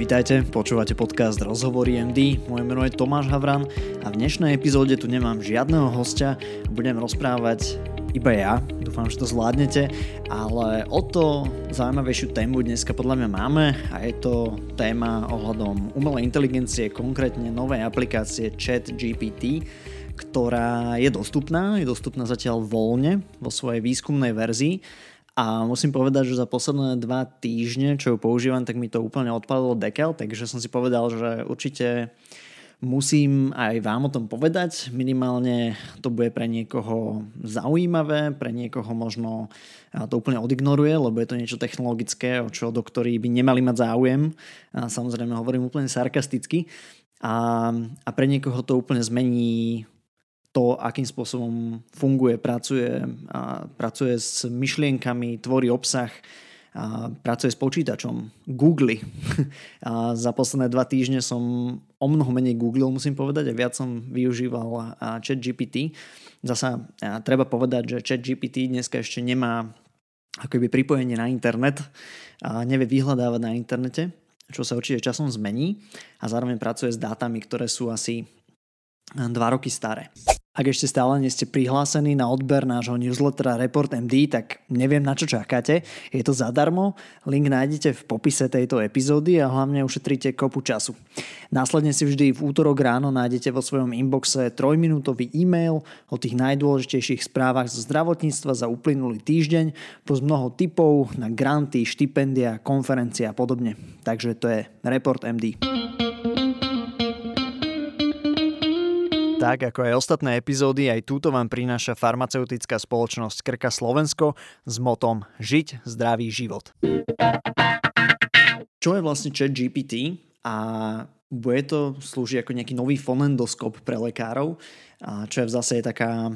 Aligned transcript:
Vítajte, 0.00 0.40
počúvate 0.48 0.96
podcast 0.96 1.44
Rozhovory 1.44 2.00
MD, 2.00 2.40
moje 2.48 2.64
meno 2.64 2.80
je 2.88 2.96
Tomáš 2.96 3.28
Havran 3.28 3.68
a 4.00 4.08
v 4.08 4.16
dnešnej 4.16 4.56
epizóde 4.56 4.96
tu 4.96 5.04
nemám 5.04 5.44
žiadneho 5.44 5.92
hostia, 5.92 6.40
budem 6.72 6.96
rozprávať 6.96 7.76
iba 8.16 8.32
ja, 8.32 8.64
dúfam, 8.80 9.12
že 9.12 9.20
to 9.20 9.28
zvládnete, 9.28 9.92
ale 10.32 10.88
o 10.88 11.04
to 11.04 11.44
zaujímavejšiu 11.76 12.32
tému 12.32 12.64
dneska 12.64 12.96
podľa 12.96 13.20
mňa 13.20 13.28
máme 13.28 13.76
a 13.92 14.00
je 14.00 14.16
to 14.24 14.56
téma 14.80 15.28
ohľadom 15.28 15.92
umelej 15.92 16.24
inteligencie, 16.24 16.88
konkrétne 16.88 17.52
novej 17.52 17.84
aplikácie 17.84 18.56
Chat 18.56 18.96
GPT, 18.96 19.68
ktorá 20.16 20.96
je 20.96 21.12
dostupná, 21.12 21.76
je 21.76 21.84
dostupná 21.84 22.24
zatiaľ 22.24 22.64
voľne 22.64 23.20
vo 23.36 23.52
svojej 23.52 23.84
výskumnej 23.84 24.32
verzii 24.32 24.80
a 25.40 25.64
musím 25.64 25.88
povedať, 25.88 26.28
že 26.28 26.36
za 26.36 26.44
posledné 26.44 27.00
dva 27.00 27.24
týždne, 27.24 27.96
čo 27.96 28.12
ju 28.12 28.16
používam, 28.20 28.60
tak 28.68 28.76
mi 28.76 28.92
to 28.92 29.00
úplne 29.00 29.32
odpadlo 29.32 29.72
dekel, 29.72 30.12
takže 30.12 30.44
som 30.44 30.60
si 30.60 30.68
povedal, 30.68 31.08
že 31.08 31.48
určite 31.48 32.12
musím 32.84 33.48
aj 33.56 33.80
vám 33.80 34.08
o 34.08 34.12
tom 34.12 34.28
povedať. 34.28 34.92
Minimálne 34.92 35.80
to 36.04 36.12
bude 36.12 36.28
pre 36.36 36.44
niekoho 36.44 37.24
zaujímavé, 37.40 38.36
pre 38.36 38.52
niekoho 38.52 38.92
možno 38.92 39.48
to 40.12 40.20
úplne 40.20 40.36
odignoruje, 40.44 40.92
lebo 40.92 41.16
je 41.24 41.28
to 41.32 41.40
niečo 41.40 41.56
technologické, 41.56 42.44
o 42.44 42.52
čo 42.52 42.68
doktori 42.68 43.16
by 43.16 43.32
nemali 43.32 43.64
mať 43.64 43.80
záujem. 43.80 44.36
A 44.76 44.92
samozrejme 44.92 45.32
hovorím 45.40 45.72
úplne 45.72 45.88
sarkasticky. 45.88 46.68
A, 47.24 47.72
a 48.04 48.10
pre 48.12 48.28
niekoho 48.28 48.60
to 48.60 48.76
úplne 48.76 49.00
zmení 49.00 49.88
to, 50.50 50.74
akým 50.78 51.06
spôsobom 51.06 51.78
funguje, 51.94 52.34
pracuje, 52.38 53.02
a 53.30 53.66
pracuje 53.78 54.18
s 54.18 54.46
myšlienkami, 54.50 55.38
tvorí 55.38 55.70
obsah, 55.70 56.10
a 56.70 57.10
pracuje 57.10 57.50
s 57.50 57.58
počítačom. 57.58 58.46
Google. 58.46 59.02
A 59.90 60.14
za 60.14 60.30
posledné 60.30 60.70
dva 60.70 60.86
týždne 60.86 61.18
som 61.18 61.42
o 61.98 62.06
mnoho 62.06 62.30
menej 62.30 62.54
googlil, 62.54 62.86
musím 62.94 63.18
povedať, 63.18 63.50
a 63.50 63.58
viac 63.58 63.74
som 63.74 64.06
využíval 64.06 64.94
chat 65.18 65.42
GPT. 65.42 65.98
Zasa 66.46 66.78
treba 67.26 67.42
povedať, 67.42 67.98
že 67.98 68.06
chat 68.06 68.22
GPT 68.22 68.70
dneska 68.70 69.02
ešte 69.02 69.18
nemá 69.18 69.66
akoby 70.38 70.70
pripojenie 70.70 71.18
na 71.18 71.26
internet 71.26 71.82
a 72.38 72.62
nevie 72.62 72.86
vyhľadávať 72.86 73.40
na 73.42 73.58
internete, 73.58 74.14
čo 74.54 74.62
sa 74.62 74.78
určite 74.78 75.02
časom 75.02 75.26
zmení 75.26 75.82
a 76.22 76.30
zároveň 76.30 76.54
pracuje 76.62 76.94
s 76.94 77.02
dátami, 77.02 77.42
ktoré 77.42 77.66
sú 77.66 77.90
asi 77.90 78.22
dva 79.10 79.58
roky 79.58 79.74
staré. 79.74 80.14
Ak 80.60 80.68
ešte 80.68 80.92
stále 80.92 81.16
nie 81.24 81.32
ste 81.32 81.48
prihlásení 81.48 82.12
na 82.12 82.28
odber 82.28 82.68
nášho 82.68 83.00
newslettera 83.00 83.56
Report 83.56 83.96
MD, 83.96 84.28
tak 84.28 84.60
neviem 84.68 85.00
na 85.00 85.16
čo 85.16 85.24
čakáte. 85.24 85.80
Je 86.12 86.20
to 86.20 86.36
zadarmo, 86.36 87.00
link 87.24 87.48
nájdete 87.48 87.96
v 87.96 88.02
popise 88.04 88.44
tejto 88.44 88.76
epizódy 88.84 89.40
a 89.40 89.48
hlavne 89.48 89.80
ušetríte 89.80 90.36
kopu 90.36 90.60
času. 90.60 90.92
Následne 91.48 91.96
si 91.96 92.04
vždy 92.04 92.36
v 92.36 92.44
útorok 92.44 92.76
ráno 92.76 93.08
nájdete 93.08 93.48
vo 93.56 93.64
svojom 93.64 93.96
inboxe 93.96 94.52
trojminútový 94.52 95.32
e-mail 95.32 95.80
o 96.12 96.16
tých 96.20 96.36
najdôležitejších 96.36 97.24
správach 97.24 97.72
zo 97.72 97.80
zdravotníctva 97.80 98.52
za 98.52 98.68
uplynulý 98.68 99.16
týždeň, 99.16 99.72
plus 100.04 100.20
mnoho 100.20 100.52
tipov 100.52 101.08
na 101.16 101.32
granty, 101.32 101.88
štipendia, 101.88 102.60
konferencie 102.60 103.24
a 103.24 103.32
podobne. 103.32 103.80
Takže 104.04 104.36
to 104.36 104.46
je 104.52 104.60
Report 104.84 105.24
MD. 105.24 105.56
Tak 109.40 109.72
ako 109.72 109.88
aj 109.88 109.96
ostatné 109.96 110.36
epizódy, 110.36 110.92
aj 110.92 111.08
túto 111.08 111.32
vám 111.32 111.48
prináša 111.48 111.96
farmaceutická 111.96 112.76
spoločnosť 112.76 113.40
Krka 113.40 113.72
Slovensko 113.72 114.36
s 114.68 114.76
motom 114.76 115.24
Žiť 115.40 115.80
zdravý 115.88 116.28
život. 116.28 116.76
Čo 118.76 118.90
je 118.94 119.00
vlastne 119.00 119.32
chat 119.32 119.48
GPT 119.48 120.20
a 120.44 120.56
bude 121.32 121.62
to 121.64 121.96
slúžiť 121.96 122.44
ako 122.44 122.52
nejaký 122.52 122.76
nový 122.76 123.00
fonendoskop 123.00 123.80
pre 123.80 123.96
lekárov, 123.96 124.60
čo 125.32 125.36
je 125.40 125.48
zase 125.48 125.80
taká 125.80 126.28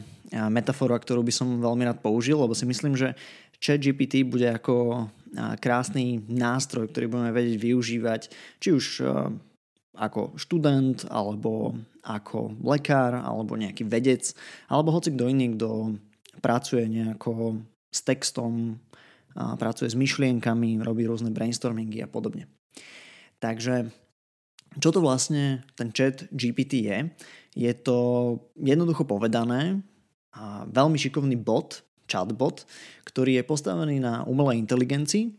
metafora, 0.49 0.97
ktorú 0.97 1.21
by 1.29 1.33
som 1.37 1.61
veľmi 1.61 1.85
rád 1.85 2.01
použil, 2.01 2.41
lebo 2.41 2.57
si 2.57 2.65
myslím, 2.65 2.97
že 2.97 3.13
chat 3.61 3.85
GPT 3.85 4.25
bude 4.25 4.49
ako 4.49 5.13
krásny 5.61 6.25
nástroj, 6.25 6.89
ktorý 6.89 7.13
budeme 7.13 7.37
vedieť 7.37 7.57
využívať, 7.61 8.23
či 8.65 8.73
už 8.73 8.85
ako 9.95 10.35
študent, 10.35 11.07
alebo 11.09 11.75
ako 12.03 12.59
lekár, 12.63 13.15
alebo 13.15 13.55
nejaký 13.55 13.87
vedec, 13.87 14.35
alebo 14.69 14.93
hoci 14.93 15.15
kto 15.15 15.31
iný, 15.31 15.55
kto 15.55 15.99
pracuje 16.43 16.85
nejako 16.91 17.63
s 17.89 18.03
textom, 18.03 18.83
a 19.35 19.59
pracuje 19.59 19.91
s 19.91 19.99
myšlienkami, 19.99 20.79
robí 20.79 21.11
rôzne 21.11 21.35
brainstormingy 21.35 21.99
a 22.03 22.07
podobne. 22.07 22.47
Takže 23.43 23.91
čo 24.79 24.95
to 24.95 25.03
vlastne 25.03 25.67
ten 25.75 25.91
chat 25.91 26.31
GPT 26.31 26.87
je? 26.87 26.99
Je 27.55 27.73
to 27.75 27.99
jednoducho 28.59 29.07
povedané 29.07 29.83
a 30.35 30.67
veľmi 30.71 30.99
šikovný 30.99 31.35
bot, 31.39 31.83
chatbot, 32.07 32.63
ktorý 33.07 33.43
je 33.43 33.45
postavený 33.47 33.99
na 33.99 34.23
umelej 34.27 34.63
inteligencii 34.63 35.35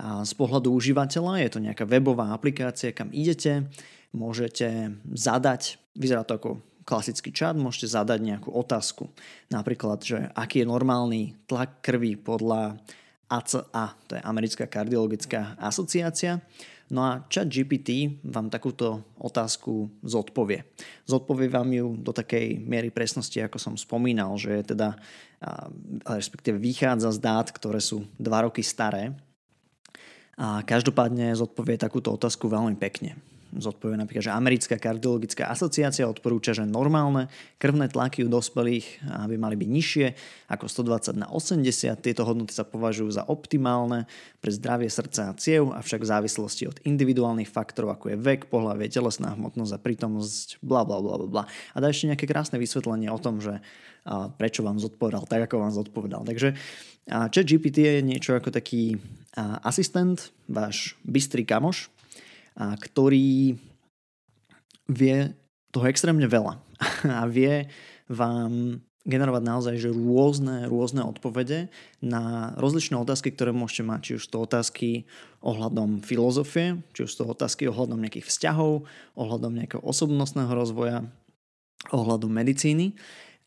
z 0.00 0.32
pohľadu 0.34 0.74
užívateľa 0.74 1.46
je 1.46 1.48
to 1.54 1.62
nejaká 1.62 1.86
webová 1.86 2.34
aplikácia, 2.34 2.90
kam 2.90 3.14
idete, 3.14 3.70
môžete 4.10 4.98
zadať, 5.14 5.78
vyzerá 5.94 6.26
to 6.26 6.34
ako 6.38 6.50
klasický 6.82 7.32
čat, 7.32 7.56
môžete 7.56 7.94
zadať 7.94 8.20
nejakú 8.20 8.50
otázku. 8.52 9.08
Napríklad, 9.48 10.04
že 10.04 10.18
aký 10.34 10.62
je 10.62 10.70
normálny 10.70 11.34
tlak 11.48 11.80
krvi 11.80 12.18
podľa 12.18 12.76
ACA, 13.30 13.96
to 14.04 14.18
je 14.18 14.22
Americká 14.22 14.68
kardiologická 14.68 15.56
asociácia. 15.56 16.44
No 16.92 17.00
a 17.00 17.24
chat 17.32 17.48
GPT 17.48 18.20
vám 18.28 18.52
takúto 18.52 19.16
otázku 19.16 19.88
zodpovie. 20.04 20.68
Zodpovie 21.08 21.48
vám 21.48 21.72
ju 21.72 21.96
do 21.96 22.12
takej 22.12 22.60
miery 22.60 22.92
presnosti, 22.92 23.40
ako 23.40 23.56
som 23.56 23.74
spomínal, 23.80 24.36
že 24.36 24.60
je 24.60 24.76
teda, 24.76 25.00
respektíve 26.04 26.60
vychádza 26.60 27.16
z 27.16 27.18
dát, 27.24 27.48
ktoré 27.48 27.80
sú 27.80 28.04
2 28.20 28.44
roky 28.44 28.60
staré, 28.60 29.16
a 30.34 30.62
každopádne 30.66 31.34
zodpovie 31.34 31.78
takúto 31.78 32.14
otázku 32.14 32.50
veľmi 32.50 32.74
pekne. 32.78 33.18
Zodpovie 33.54 33.94
napríklad, 33.94 34.26
že 34.26 34.32
Americká 34.34 34.76
kardiologická 34.76 35.46
asociácia 35.46 36.10
odporúča, 36.10 36.58
že 36.58 36.66
normálne 36.66 37.30
krvné 37.62 37.86
tlaky 37.86 38.26
u 38.26 38.30
dospelých 38.30 39.06
aby 39.24 39.38
mali 39.38 39.54
byť 39.54 39.68
nižšie 39.70 40.06
ako 40.50 40.66
120 40.66 41.22
na 41.22 41.26
80. 41.30 41.94
Tieto 42.02 42.26
hodnoty 42.26 42.52
sa 42.52 42.66
považujú 42.66 43.14
za 43.14 43.22
optimálne 43.24 44.10
pre 44.42 44.50
zdravie 44.50 44.90
srdca 44.90 45.30
a 45.30 45.36
ciev, 45.38 45.70
avšak 45.70 46.02
v 46.02 46.10
závislosti 46.10 46.64
od 46.68 46.76
individuálnych 46.82 47.48
faktorov, 47.48 47.94
ako 47.94 48.12
je 48.12 48.16
vek, 48.18 48.50
pohľavie, 48.50 48.90
telesná 48.90 49.32
hmotnosť 49.38 49.72
a 49.72 49.78
prítomnosť, 49.78 50.58
bla 50.60 50.82
bla 50.82 50.98
bla 50.98 51.16
bla. 51.24 51.44
A 51.72 51.76
dá 51.78 51.88
ešte 51.88 52.10
nejaké 52.10 52.26
krásne 52.26 52.58
vysvetlenie 52.58 53.08
o 53.08 53.22
tom, 53.22 53.38
že 53.38 53.62
prečo 54.36 54.60
vám 54.60 54.76
zodpovedal 54.76 55.24
tak, 55.24 55.48
ako 55.48 55.64
vám 55.64 55.72
zodpovedal. 55.72 56.22
Takže 56.28 56.52
chat 57.08 57.46
GPT 57.46 58.00
je 58.00 58.04
niečo 58.04 58.36
ako 58.36 58.52
taký 58.52 59.00
asistent, 59.64 60.34
váš 60.44 60.98
bystrý 61.08 61.46
kamoš, 61.48 61.93
ktorý 62.58 63.58
vie 64.90 65.16
toho 65.74 65.86
extrémne 65.90 66.26
veľa 66.30 66.60
a 67.20 67.24
vie 67.26 67.66
vám 68.06 68.78
generovať 69.04 69.42
naozaj 69.44 69.74
že 69.76 69.92
rôzne, 69.92 70.64
rôzne 70.64 71.04
odpovede 71.04 71.68
na 72.00 72.56
rozličné 72.56 72.96
otázky, 72.96 73.36
ktoré 73.36 73.52
môžete 73.52 73.84
mať. 73.84 74.00
Či 74.00 74.12
už 74.16 74.24
to 74.32 74.36
otázky 74.40 74.90
ohľadom 75.44 76.00
filozofie, 76.00 76.80
či 76.96 77.04
už 77.04 77.12
to 77.12 77.28
otázky 77.28 77.68
ohľadom 77.68 78.00
nejakých 78.00 78.24
vzťahov, 78.24 78.88
ohľadom 79.12 79.52
nejakého 79.60 79.84
osobnostného 79.84 80.48
rozvoja, 80.48 81.04
ohľadom 81.92 82.32
medicíny. 82.32 82.96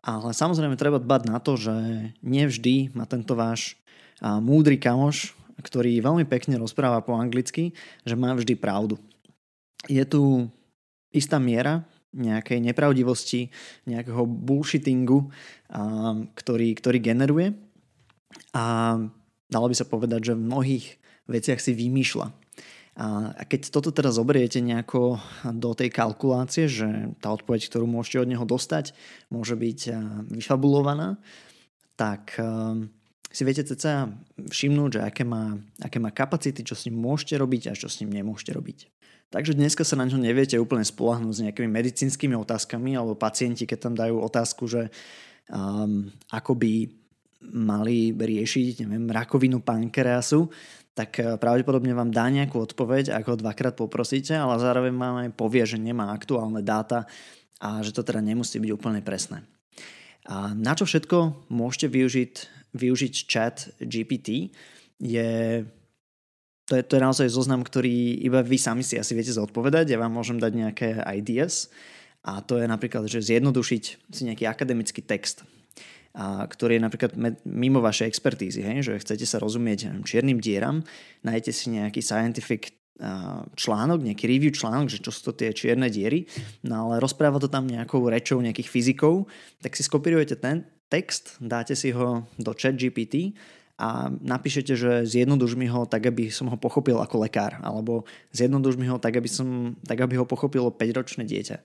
Ale 0.06 0.30
samozrejme 0.30 0.78
treba 0.78 1.02
dbať 1.02 1.22
na 1.26 1.42
to, 1.42 1.58
že 1.58 1.74
nevždy 2.22 2.94
má 2.94 3.10
tento 3.10 3.34
váš 3.34 3.82
múdry 4.22 4.78
kamoš 4.78 5.34
ktorý 5.58 6.02
veľmi 6.02 6.26
pekne 6.30 6.62
rozpráva 6.62 7.02
po 7.02 7.18
anglicky, 7.18 7.74
že 8.06 8.14
má 8.14 8.34
vždy 8.38 8.58
pravdu. 8.58 9.02
Je 9.90 10.02
tu 10.06 10.50
istá 11.14 11.38
miera 11.42 11.86
nejakej 12.14 12.62
nepravdivosti, 12.64 13.52
nejakého 13.86 14.26
bullshittingu, 14.26 15.30
ktorý, 16.34 16.70
ktorý 16.78 16.98
generuje 16.98 17.54
a 18.54 18.98
dalo 19.48 19.66
by 19.70 19.76
sa 19.76 19.86
povedať, 19.86 20.32
že 20.32 20.34
v 20.34 20.46
mnohých 20.46 20.86
veciach 21.30 21.60
si 21.62 21.78
vymýšľa. 21.78 22.28
A 22.98 23.46
keď 23.46 23.70
toto 23.70 23.94
teraz 23.94 24.18
zoberiete 24.18 24.58
nejako 24.58 25.22
do 25.54 25.78
tej 25.78 25.94
kalkulácie, 25.94 26.66
že 26.66 27.14
tá 27.22 27.30
odpoveď, 27.30 27.70
ktorú 27.70 27.86
môžete 27.86 28.26
od 28.26 28.32
neho 28.34 28.42
dostať, 28.42 28.98
môže 29.30 29.54
byť 29.54 29.80
vyfabulovaná, 30.34 31.22
tak 31.94 32.34
si 33.38 33.46
viete 33.46 33.62
ceca 33.62 34.10
všimnúť, 34.50 34.98
že 34.98 35.02
aké 35.06 35.22
má, 35.22 35.54
aké 35.78 36.02
má 36.02 36.10
kapacity, 36.10 36.66
čo 36.66 36.74
s 36.74 36.90
ním 36.90 36.98
môžete 36.98 37.38
robiť 37.38 37.70
a 37.70 37.78
čo 37.78 37.86
s 37.86 38.02
ním 38.02 38.10
nemôžete 38.10 38.50
robiť. 38.58 38.90
Takže 39.30 39.54
dneska 39.54 39.86
sa 39.86 39.94
na 39.94 40.10
ňo 40.10 40.18
neviete 40.18 40.58
úplne 40.58 40.82
spolahnúť 40.82 41.34
s 41.38 41.44
nejakými 41.46 41.70
medicínskymi 41.70 42.34
otázkami, 42.34 42.98
alebo 42.98 43.14
pacienti, 43.14 43.70
keď 43.70 43.78
tam 43.78 43.94
dajú 43.94 44.18
otázku, 44.26 44.66
že 44.66 44.90
um, 45.54 46.10
ako 46.34 46.58
by 46.58 46.90
mali 47.54 48.10
riešiť 48.10 48.90
neviem, 48.90 49.06
rakovinu 49.14 49.62
pankreasu, 49.62 50.50
tak 50.98 51.22
eh, 51.22 51.38
pravdepodobne 51.38 51.94
vám 51.94 52.10
dá 52.10 52.26
nejakú 52.34 52.58
odpoveď, 52.58 53.14
ak 53.14 53.24
ho 53.30 53.36
dvakrát 53.38 53.78
poprosíte, 53.78 54.34
ale 54.34 54.58
zároveň 54.58 54.98
vám 54.98 55.16
aj 55.22 55.30
povie, 55.38 55.62
že 55.70 55.78
nemá 55.78 56.10
aktuálne 56.10 56.66
dáta 56.66 57.06
a 57.62 57.86
že 57.86 57.94
to 57.94 58.02
teda 58.02 58.26
nemusí 58.26 58.58
byť 58.58 58.72
úplne 58.74 59.06
presné. 59.06 59.46
A 60.26 60.58
na 60.58 60.74
čo 60.74 60.90
všetko 60.90 61.48
môžete 61.54 61.88
využiť, 61.94 62.57
využiť 62.78 63.14
chat 63.28 63.74
GPT 63.82 64.54
je 65.02 65.64
to 66.68 66.76
je, 66.76 66.84
to 66.84 67.00
je 67.00 67.06
naozaj 67.06 67.32
zoznam, 67.32 67.64
ktorý 67.64 68.20
iba 68.28 68.44
vy 68.44 68.60
sami 68.60 68.84
si 68.84 69.00
asi 69.00 69.16
viete 69.16 69.32
zodpovedať. 69.32 69.88
Ja 69.88 70.04
vám 70.04 70.12
môžem 70.12 70.36
dať 70.36 70.52
nejaké 70.52 71.00
ideas 71.16 71.72
a 72.28 72.44
to 72.44 72.60
je 72.60 72.68
napríklad, 72.68 73.08
že 73.08 73.24
zjednodušiť 73.24 73.84
si 74.12 74.22
nejaký 74.28 74.44
akademický 74.44 75.00
text 75.00 75.48
a 76.18 76.50
ktorý 76.50 76.82
je 76.82 76.84
napríklad 76.84 77.12
mimo 77.46 77.78
vašej 77.78 78.10
expertízy, 78.10 78.66
hej? 78.66 78.82
že 78.82 78.94
chcete 79.06 79.24
sa 79.30 79.38
rozumieť 79.38 79.86
neviem, 79.88 80.02
čiernym 80.02 80.40
dieram, 80.42 80.82
nájdete 81.22 81.52
si 81.54 81.66
nejaký 81.78 82.02
scientific 82.02 82.74
článok, 83.54 84.02
nejaký 84.02 84.26
review 84.26 84.50
článok, 84.50 84.90
že 84.90 84.98
čo 85.06 85.14
sú 85.14 85.30
to 85.30 85.38
tie 85.38 85.54
čierne 85.54 85.86
diery, 85.94 86.26
no 86.66 86.90
ale 86.90 86.98
rozpráva 86.98 87.38
to 87.38 87.46
tam 87.46 87.70
nejakou 87.70 88.02
rečou 88.10 88.42
nejakých 88.42 88.66
fyzikov, 88.74 89.30
tak 89.62 89.78
si 89.78 89.86
skopírujete 89.86 90.42
ten 90.42 90.66
text, 90.88 91.36
dáte 91.44 91.76
si 91.76 91.92
ho 91.92 92.24
do 92.40 92.52
chat 92.56 92.76
GPT 92.76 93.36
a 93.78 94.10
napíšete, 94.10 94.74
že 94.74 94.92
zjednoduš 95.06 95.54
mi 95.54 95.70
ho 95.70 95.86
tak, 95.86 96.10
aby 96.10 96.34
som 96.34 96.50
ho 96.50 96.58
pochopil 96.58 96.98
ako 96.98 97.22
lekár, 97.22 97.62
alebo 97.62 98.10
zjednoduš 98.34 98.74
mi 98.74 98.90
ho 98.90 98.98
tak, 98.98 99.22
aby, 99.22 99.30
som, 99.30 99.78
tak, 99.86 100.02
aby 100.02 100.18
ho 100.18 100.26
pochopilo 100.26 100.74
5-ročné 100.74 101.30
dieťa. 101.30 101.58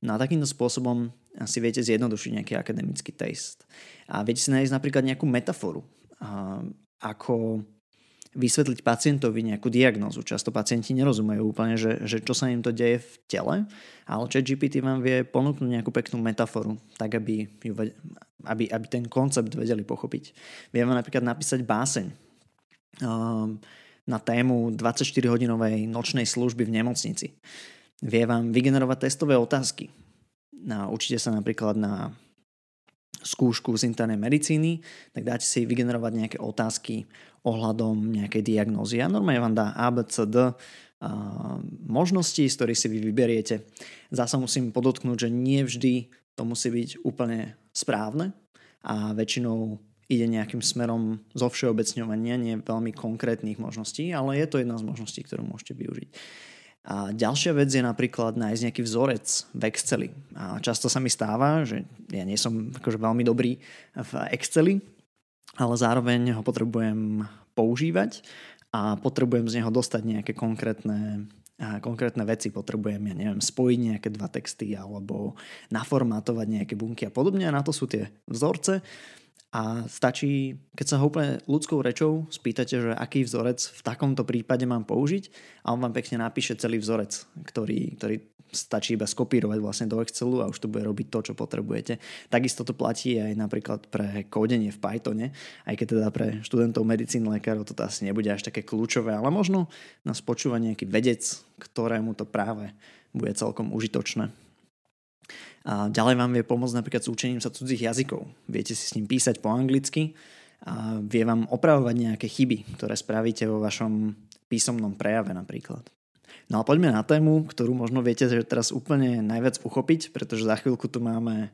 No 0.00 0.16
a 0.16 0.20
takýmto 0.20 0.48
spôsobom 0.48 1.12
si 1.44 1.58
viete 1.60 1.84
zjednodušiť 1.84 2.30
nejaký 2.40 2.54
akademický 2.56 3.12
test. 3.12 3.68
A 4.08 4.24
viete 4.24 4.40
si 4.40 4.48
nájsť 4.48 4.72
napríklad 4.72 5.04
nejakú 5.04 5.28
metaforu, 5.28 5.84
ako 7.04 7.62
vysvetliť 8.36 8.84
pacientovi 8.84 9.40
nejakú 9.40 9.72
diagnózu. 9.72 10.20
Často 10.20 10.52
pacienti 10.52 10.92
nerozumejú 10.92 11.42
úplne, 11.48 11.80
že, 11.80 12.04
že 12.04 12.20
čo 12.20 12.36
sa 12.36 12.52
im 12.52 12.60
to 12.60 12.74
deje 12.74 13.00
v 13.00 13.12
tele, 13.24 13.56
ale 14.04 14.24
chat 14.28 14.44
GPT 14.44 14.84
vám 14.84 15.00
vie 15.00 15.24
ponúknuť 15.24 15.68
nejakú 15.68 15.88
peknú 15.88 16.20
metaforu, 16.20 16.76
tak 17.00 17.16
aby, 17.16 17.48
ju, 17.64 17.72
aby, 18.44 18.64
aby 18.68 18.86
ten 18.88 19.08
koncept 19.08 19.52
vedeli 19.56 19.80
pochopiť. 19.84 20.24
Vie 20.72 20.82
vám 20.84 20.96
napríklad 21.00 21.24
napísať 21.24 21.64
báseň 21.64 22.06
um, 23.00 23.56
na 24.08 24.18
tému 24.20 24.76
24-hodinovej 24.76 25.88
nočnej 25.88 26.24
služby 26.28 26.68
v 26.68 26.74
nemocnici. 26.80 27.36
Vie 28.04 28.24
vám 28.28 28.52
vygenerovať 28.52 29.08
testové 29.08 29.34
otázky. 29.36 29.90
No, 30.58 30.92
určite 30.92 31.18
sa 31.18 31.32
napríklad 31.32 31.74
na 31.74 32.12
skúšku 33.22 33.74
z 33.74 33.90
internej 33.90 34.18
medicíny, 34.18 34.82
tak 35.12 35.26
dáte 35.26 35.46
si 35.46 35.66
vygenerovať 35.66 36.12
nejaké 36.14 36.38
otázky 36.38 37.06
ohľadom 37.42 38.14
nejakej 38.14 38.42
diagnózy. 38.42 39.02
A 39.02 39.10
normálne 39.10 39.42
vám 39.42 39.56
dá 39.56 39.66
A, 39.74 39.90
B, 39.90 40.02
C, 40.06 40.26
z 42.50 42.56
ktorých 42.58 42.78
si 42.78 42.88
vy 42.90 42.98
vyberiete. 43.10 43.66
Zasa 44.10 44.34
musím 44.38 44.74
podotknúť, 44.74 45.26
že 45.26 45.28
nie 45.30 45.62
vždy 45.62 46.10
to 46.34 46.42
musí 46.46 46.70
byť 46.70 47.02
úplne 47.02 47.58
správne 47.74 48.30
a 48.82 49.10
väčšinou 49.14 49.78
ide 50.08 50.24
nejakým 50.24 50.64
smerom 50.64 51.20
zo 51.36 51.52
všeobecňovania, 51.52 52.40
nie 52.40 52.54
veľmi 52.62 52.96
konkrétnych 52.96 53.60
možností, 53.60 54.08
ale 54.14 54.40
je 54.40 54.46
to 54.48 54.62
jedna 54.62 54.80
z 54.80 54.86
možností, 54.86 55.20
ktorú 55.20 55.44
môžete 55.44 55.76
využiť. 55.76 56.08
A 56.88 57.12
ďalšia 57.12 57.52
vec 57.52 57.68
je 57.68 57.84
napríklad 57.84 58.40
nájsť 58.40 58.62
nejaký 58.64 58.80
vzorec 58.80 59.26
v 59.52 59.62
Exceli. 59.68 60.08
A 60.32 60.56
často 60.64 60.88
sa 60.88 61.04
mi 61.04 61.12
stáva, 61.12 61.60
že 61.68 61.84
ja 62.08 62.24
nie 62.24 62.40
som 62.40 62.72
akože 62.72 62.96
veľmi 62.96 63.28
dobrý 63.28 63.60
v 63.92 64.12
Exceli, 64.32 64.80
ale 65.60 65.74
zároveň 65.76 66.32
ho 66.32 66.40
potrebujem 66.40 67.28
používať 67.52 68.24
a 68.72 68.96
potrebujem 68.96 69.52
z 69.52 69.60
neho 69.60 69.68
dostať 69.68 70.02
nejaké 70.04 70.32
konkrétne 70.32 71.28
konkrétne 71.58 72.22
veci. 72.22 72.54
Potrebujem, 72.54 73.02
ja 73.02 73.14
neviem, 73.18 73.42
spojiť 73.42 73.78
nejaké 73.90 74.08
dva 74.14 74.30
texty 74.30 74.78
alebo 74.78 75.34
naformátovať 75.74 76.46
nejaké 76.46 76.74
bunky 76.78 77.10
a 77.10 77.12
podobne. 77.12 77.50
A 77.50 77.54
na 77.54 77.66
to 77.66 77.74
sú 77.74 77.90
tie 77.90 78.14
vzorce 78.30 78.78
a 79.48 79.88
stačí, 79.88 80.60
keď 80.76 80.86
sa 80.86 80.96
ho 81.00 81.08
úplne 81.08 81.40
ľudskou 81.48 81.80
rečou 81.80 82.28
spýtate, 82.28 82.84
že 82.84 82.92
aký 82.92 83.24
vzorec 83.24 83.56
v 83.56 83.80
takomto 83.80 84.20
prípade 84.20 84.68
mám 84.68 84.84
použiť 84.84 85.32
a 85.64 85.72
on 85.72 85.80
vám 85.80 85.96
pekne 85.96 86.20
napíše 86.20 86.52
celý 86.60 86.76
vzorec, 86.76 87.24
ktorý, 87.48 87.96
ktorý 87.96 88.16
stačí 88.52 88.96
iba 88.96 89.08
skopírovať 89.08 89.58
vlastne 89.60 89.86
do 89.88 90.00
Excelu 90.00 90.44
a 90.44 90.50
už 90.52 90.60
to 90.60 90.68
bude 90.68 90.84
robiť 90.84 91.06
to, 91.08 91.18
čo 91.30 91.32
potrebujete. 91.32 92.00
Takisto 92.28 92.64
to 92.64 92.72
platí 92.76 93.16
aj 93.16 93.32
napríklad 93.36 93.88
pre 93.88 94.24
kódenie 94.28 94.72
v 94.72 94.80
Pythone, 94.80 95.26
aj 95.64 95.74
keď 95.76 95.86
teda 95.96 96.08
pre 96.12 96.26
študentov 96.44 96.84
medicín, 96.84 97.24
lekárov 97.28 97.64
toto 97.64 97.84
asi 97.84 98.08
nebude 98.08 98.28
až 98.28 98.48
také 98.48 98.64
kľúčové, 98.64 99.16
ale 99.16 99.28
možno 99.32 99.68
nás 100.04 100.20
počúva 100.24 100.60
nejaký 100.60 100.88
vedec, 100.88 101.24
ktorému 101.60 102.16
to 102.16 102.24
práve 102.28 102.72
bude 103.12 103.32
celkom 103.36 103.72
užitočné. 103.72 104.47
A 105.68 105.92
ďalej 105.92 106.14
vám 106.16 106.32
vie 106.32 106.44
pomôcť 106.44 106.78
napríklad 106.80 107.02
s 107.04 107.12
učením 107.12 107.44
sa 107.44 107.52
cudzích 107.52 107.84
jazykov. 107.84 108.24
Viete 108.48 108.72
si 108.72 108.84
s 108.88 108.94
ním 108.96 109.04
písať 109.04 109.44
po 109.44 109.52
anglicky 109.52 110.16
a 110.64 110.98
vie 111.04 111.22
vám 111.22 111.46
opravovať 111.52 111.94
nejaké 111.94 112.26
chyby, 112.26 112.80
ktoré 112.80 112.96
spravíte 112.96 113.44
vo 113.46 113.60
vašom 113.60 114.16
písomnom 114.48 114.96
prejave 114.96 115.36
napríklad. 115.36 115.84
No 116.48 116.64
a 116.64 116.66
poďme 116.66 116.88
na 116.88 117.04
tému, 117.04 117.44
ktorú 117.44 117.76
možno 117.76 118.00
viete, 118.00 118.24
že 118.24 118.40
teraz 118.40 118.72
úplne 118.72 119.20
najviac 119.20 119.60
uchopiť, 119.60 120.16
pretože 120.16 120.48
za 120.48 120.56
chvíľku 120.56 120.88
tu 120.88 121.04
máme 121.04 121.52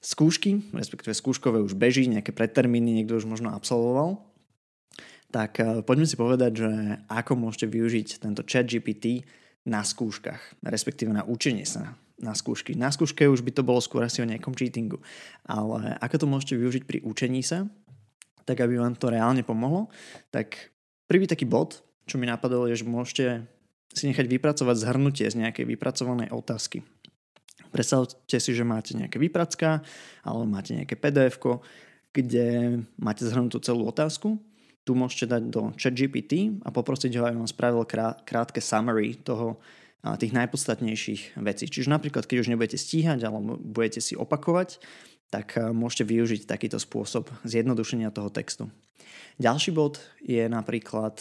skúšky, 0.00 0.64
respektíve 0.72 1.12
skúškové 1.12 1.60
už 1.60 1.76
beží, 1.76 2.08
nejaké 2.08 2.32
predtermíny 2.32 3.04
niekto 3.04 3.20
už 3.20 3.28
možno 3.28 3.52
absolvoval. 3.52 4.24
Tak 5.30 5.52
eh, 5.60 5.84
poďme 5.84 6.06
si 6.08 6.16
povedať, 6.16 6.52
že 6.56 6.70
ako 7.12 7.32
môžete 7.36 7.68
využiť 7.68 8.24
tento 8.24 8.42
chat 8.48 8.64
GPT 8.64 9.28
na 9.68 9.84
skúškach, 9.84 10.64
respektíve 10.64 11.12
na 11.12 11.22
učenie 11.28 11.68
sa 11.68 11.94
na 12.20 12.36
skúšky. 12.36 12.76
Na 12.76 12.92
skúške 12.92 13.24
už 13.26 13.40
by 13.40 13.52
to 13.56 13.66
bolo 13.66 13.80
skôr 13.80 14.04
asi 14.04 14.20
o 14.20 14.28
nejakom 14.28 14.52
cheatingu. 14.52 15.00
Ale 15.48 15.96
ako 15.98 16.16
to 16.20 16.26
môžete 16.28 16.54
využiť 16.60 16.82
pri 16.84 16.98
učení 17.02 17.40
sa, 17.40 17.66
tak 18.44 18.60
aby 18.60 18.76
vám 18.76 18.96
to 18.96 19.08
reálne 19.08 19.40
pomohlo, 19.44 19.88
tak 20.28 20.72
prvý 21.08 21.24
taký 21.24 21.48
bod, 21.48 21.80
čo 22.04 22.20
mi 22.20 22.28
napadol, 22.28 22.68
je, 22.68 22.80
že 22.80 22.86
môžete 22.88 23.24
si 23.90 24.06
nechať 24.06 24.26
vypracovať 24.30 24.76
zhrnutie 24.76 25.26
z 25.26 25.38
nejakej 25.40 25.66
vypracovanej 25.66 26.30
otázky. 26.30 26.86
Predstavte 27.70 28.38
si, 28.38 28.50
že 28.50 28.66
máte 28.66 28.98
nejaké 28.98 29.18
výpracka 29.18 29.82
alebo 30.26 30.46
máte 30.46 30.74
nejaké 30.74 30.98
pdf 30.98 31.38
kde 32.10 32.46
máte 32.98 33.22
zhrnutú 33.22 33.62
celú 33.62 33.86
otázku. 33.86 34.34
Tu 34.82 34.90
môžete 34.98 35.30
dať 35.30 35.42
do 35.46 35.70
ChatGPT 35.78 36.58
a 36.66 36.74
poprosiť 36.74 37.14
ho, 37.20 37.22
aby 37.22 37.38
vám 37.38 37.46
spravil 37.46 37.86
krátke 38.26 38.58
summary 38.58 39.14
toho, 39.22 39.62
tých 40.00 40.32
najpodstatnejších 40.32 41.36
vecí. 41.44 41.64
Čiže 41.68 41.92
napríklad, 41.92 42.24
keď 42.24 42.36
už 42.40 42.50
nebudete 42.52 42.80
stíhať 42.80 43.20
alebo 43.20 43.60
budete 43.60 44.00
si 44.00 44.16
opakovať, 44.16 44.80
tak 45.30 45.56
eh, 45.56 45.70
môžete 45.70 46.04
využiť 46.10 46.42
takýto 46.44 46.76
spôsob 46.76 47.30
zjednodušenia 47.46 48.10
toho 48.10 48.28
textu. 48.28 48.68
Ďalší 49.40 49.70
bod 49.72 50.02
je 50.20 50.44
napríklad 50.50 51.20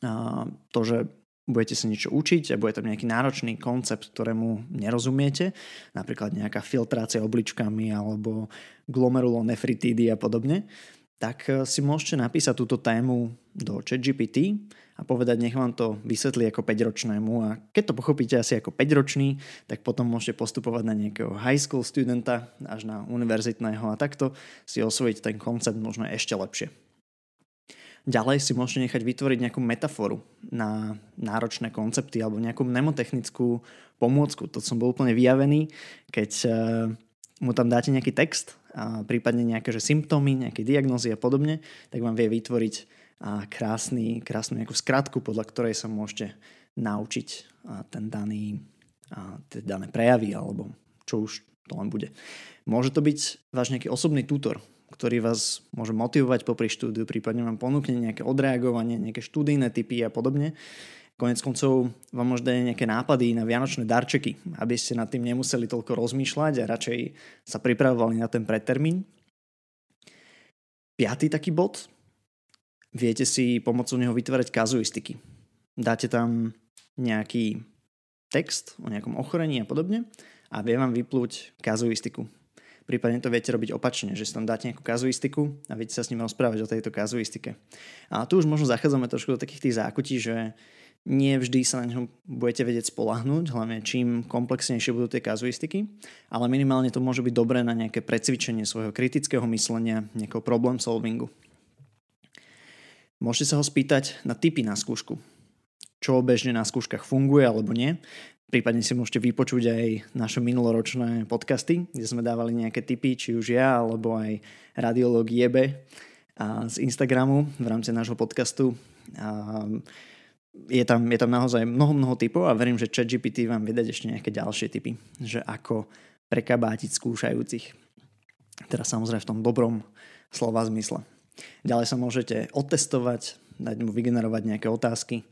eh, 0.00 0.44
to, 0.70 0.80
že 0.86 0.96
budete 1.44 1.76
sa 1.76 1.92
niečo 1.92 2.08
učiť 2.08 2.56
a 2.56 2.60
bude 2.60 2.72
tam 2.72 2.88
nejaký 2.88 3.04
náročný 3.04 3.60
koncept, 3.60 4.08
ktorému 4.16 4.72
nerozumiete, 4.72 5.52
napríklad 5.92 6.32
nejaká 6.32 6.64
filtrácia 6.64 7.20
obličkami 7.20 7.92
alebo 7.92 8.48
glomerulonefritídy 8.88 10.08
a 10.08 10.16
podobne, 10.16 10.64
tak 11.16 11.48
eh, 11.50 11.64
si 11.64 11.80
môžete 11.80 12.20
napísať 12.20 12.54
túto 12.56 12.76
tému 12.80 13.34
do 13.52 13.80
ChatGPT 13.84 14.68
a 14.94 15.02
povedať, 15.02 15.42
nech 15.42 15.58
vám 15.58 15.74
to 15.74 15.98
vysvetlí 16.06 16.54
ako 16.54 16.62
5-ročnému 16.62 17.32
a 17.42 17.48
keď 17.74 17.90
to 17.90 17.98
pochopíte 17.98 18.34
asi 18.38 18.62
ako 18.62 18.70
5-ročný, 18.70 19.42
tak 19.66 19.82
potom 19.82 20.06
môžete 20.06 20.38
postupovať 20.38 20.82
na 20.86 20.94
nejakého 20.94 21.34
high 21.34 21.58
school 21.58 21.82
studenta 21.82 22.54
až 22.62 22.86
na 22.86 23.02
univerzitného 23.10 23.90
a 23.90 23.98
takto 23.98 24.30
si 24.62 24.78
osvojiť 24.78 25.18
ten 25.18 25.36
koncept 25.36 25.76
možno 25.76 26.06
ešte 26.06 26.38
lepšie. 26.38 26.70
Ďalej 28.04 28.38
si 28.44 28.52
môžete 28.52 28.84
nechať 28.84 29.02
vytvoriť 29.02 29.38
nejakú 29.48 29.64
metaforu 29.64 30.20
na 30.52 30.94
náročné 31.16 31.72
koncepty 31.72 32.20
alebo 32.20 32.36
nejakú 32.36 32.60
mnemotechnickú 32.60 33.64
pomôcku. 33.96 34.44
To 34.52 34.60
som 34.60 34.76
bol 34.76 34.92
úplne 34.92 35.16
vyjavený, 35.16 35.72
keď 36.12 36.30
eh, 36.44 36.52
mu 37.40 37.50
tam 37.56 37.72
dáte 37.72 37.88
nejaký 37.88 38.12
text, 38.12 38.60
a 38.74 39.06
prípadne 39.06 39.46
nejaké 39.46 39.70
že 39.70 39.78
symptómy, 39.78 40.34
nejaké 40.34 40.66
diagnózy 40.66 41.14
a 41.14 41.18
podobne, 41.18 41.62
tak 41.94 42.02
vám 42.02 42.18
vie 42.18 42.26
vytvoriť 42.26 42.74
a 43.24 43.48
krásny, 43.48 44.20
krásnu 44.20 44.60
nejakú 44.60 44.76
skratku, 44.76 45.24
podľa 45.24 45.48
ktorej 45.48 45.72
sa 45.72 45.88
môžete 45.88 46.36
naučiť 46.76 47.28
ten 47.88 48.12
daný, 48.12 48.60
tie 49.48 49.64
dané 49.64 49.88
prejavy 49.88 50.36
alebo 50.36 50.68
čo 51.08 51.24
už 51.24 51.40
to 51.64 51.80
len 51.80 51.88
bude. 51.88 52.12
Môže 52.68 52.92
to 52.92 53.00
byť 53.00 53.48
váš 53.48 53.72
nejaký 53.72 53.88
osobný 53.88 54.28
tutor, 54.28 54.60
ktorý 54.92 55.24
vás 55.24 55.64
môže 55.72 55.96
motivovať 55.96 56.44
popri 56.44 56.68
štúdiu, 56.68 57.08
prípadne 57.08 57.40
vám 57.48 57.56
ponúkne 57.56 57.96
nejaké 57.96 58.20
odreagovanie, 58.20 59.00
nejaké 59.00 59.24
študijné 59.24 59.72
typy 59.72 60.04
a 60.04 60.12
podobne. 60.12 60.52
Konec 61.16 61.40
koncov 61.40 61.94
vám 62.12 62.26
môže 62.26 62.44
dať 62.44 62.74
nejaké 62.74 62.84
nápady 62.84 63.38
na 63.38 63.48
vianočné 63.48 63.88
darčeky, 63.88 64.36
aby 64.60 64.74
ste 64.76 64.98
nad 64.98 65.08
tým 65.08 65.24
nemuseli 65.24 65.64
toľko 65.70 65.96
rozmýšľať 65.96 66.60
a 66.60 66.68
radšej 66.68 66.98
sa 67.46 67.62
pripravovali 67.62 68.20
na 68.20 68.28
ten 68.28 68.44
predtermín. 68.44 69.06
Piatý 70.98 71.30
taký 71.30 71.54
bod 71.54 71.86
viete 72.94 73.26
si 73.26 73.58
pomocou 73.58 73.98
neho 73.98 74.14
vytvárať 74.14 74.54
kazuistiky. 74.54 75.18
Dáte 75.74 76.06
tam 76.06 76.54
nejaký 76.94 77.66
text 78.30 78.78
o 78.78 78.86
nejakom 78.86 79.18
ochorení 79.18 79.60
a 79.60 79.68
podobne 79.68 80.06
a 80.54 80.62
vie 80.62 80.78
vám 80.78 80.94
vyplúť 80.94 81.58
kazuistiku. 81.58 82.30
Prípadne 82.84 83.18
to 83.18 83.32
viete 83.32 83.48
robiť 83.48 83.72
opačne, 83.72 84.12
že 84.12 84.28
si 84.28 84.36
tam 84.36 84.44
dáte 84.44 84.68
nejakú 84.68 84.84
kazuistiku 84.84 85.56
a 85.66 85.74
viete 85.74 85.96
sa 85.96 86.04
s 86.04 86.12
ním 86.12 86.20
rozprávať 86.20 86.58
o 86.62 86.70
tejto 86.70 86.92
kazuistike. 86.92 87.56
A 88.12 88.28
tu 88.28 88.38
už 88.38 88.46
možno 88.46 88.68
zachádzame 88.68 89.08
trošku 89.08 89.34
do 89.34 89.40
takých 89.40 89.68
tých 89.68 89.78
zákutí, 89.80 90.20
že 90.20 90.52
nie 91.04 91.36
vždy 91.36 91.60
sa 91.64 91.84
na 91.84 91.88
ňom 91.88 92.08
budete 92.24 92.64
vedieť 92.64 92.92
spolahnúť, 92.92 93.52
hlavne 93.52 93.84
čím 93.84 94.24
komplexnejšie 94.24 94.92
budú 94.92 95.16
tie 95.16 95.24
kazuistiky, 95.24 95.84
ale 96.32 96.48
minimálne 96.48 96.88
to 96.88 97.00
môže 97.00 97.20
byť 97.20 97.32
dobré 97.32 97.60
na 97.60 97.76
nejaké 97.76 98.00
precvičenie 98.00 98.64
svojho 98.64 98.92
kritického 98.92 99.44
myslenia, 99.48 100.08
nejakého 100.16 100.40
problem 100.40 100.80
solvingu. 100.80 101.28
Môžete 103.24 103.48
sa 103.48 103.56
ho 103.56 103.64
spýtať 103.64 104.20
na 104.28 104.36
typy 104.36 104.60
na 104.60 104.76
skúšku. 104.76 105.16
Čo 105.96 106.20
bežne 106.20 106.52
na 106.52 106.60
skúškach 106.60 107.08
funguje 107.08 107.48
alebo 107.48 107.72
nie. 107.72 107.96
Prípadne 108.52 108.84
si 108.84 108.92
môžete 108.92 109.16
vypočuť 109.24 109.64
aj 109.72 109.86
naše 110.12 110.44
minuloročné 110.44 111.24
podcasty, 111.24 111.88
kde 111.88 112.04
sme 112.04 112.20
dávali 112.20 112.52
nejaké 112.52 112.84
typy, 112.84 113.16
či 113.16 113.32
už 113.32 113.56
ja, 113.56 113.80
alebo 113.80 114.20
aj 114.20 114.44
radiológ 114.76 115.32
Jebe 115.32 115.88
a 116.36 116.68
z 116.68 116.84
Instagramu 116.84 117.48
v 117.56 117.64
rámci 117.64 117.96
nášho 117.96 118.12
podcastu. 118.12 118.76
A 119.16 119.64
je 120.68 120.84
tam, 120.84 121.08
je 121.08 121.16
tam 121.16 121.32
naozaj 121.32 121.64
mnoho, 121.64 121.96
mnoho 121.96 122.20
typov 122.20 122.44
a 122.44 122.52
verím, 122.52 122.76
že 122.76 122.92
ChatGPT 122.92 123.48
vám 123.48 123.64
vydať 123.64 123.86
ešte 123.88 124.12
nejaké 124.12 124.28
ďalšie 124.36 124.68
typy, 124.68 125.00
že 125.16 125.40
ako 125.40 125.88
prekabátiť 126.28 126.92
skúšajúcich. 126.92 127.72
Teda 128.68 128.84
samozrejme 128.84 129.24
v 129.24 129.30
tom 129.32 129.40
dobrom 129.40 129.80
slova 130.28 130.60
zmysle. 130.68 131.00
Ďalej 131.66 131.86
sa 131.88 131.96
môžete 131.98 132.36
otestovať, 132.54 133.38
dať 133.58 133.76
mu 133.82 133.90
vygenerovať 133.90 134.42
nejaké 134.44 134.68
otázky 134.70 135.26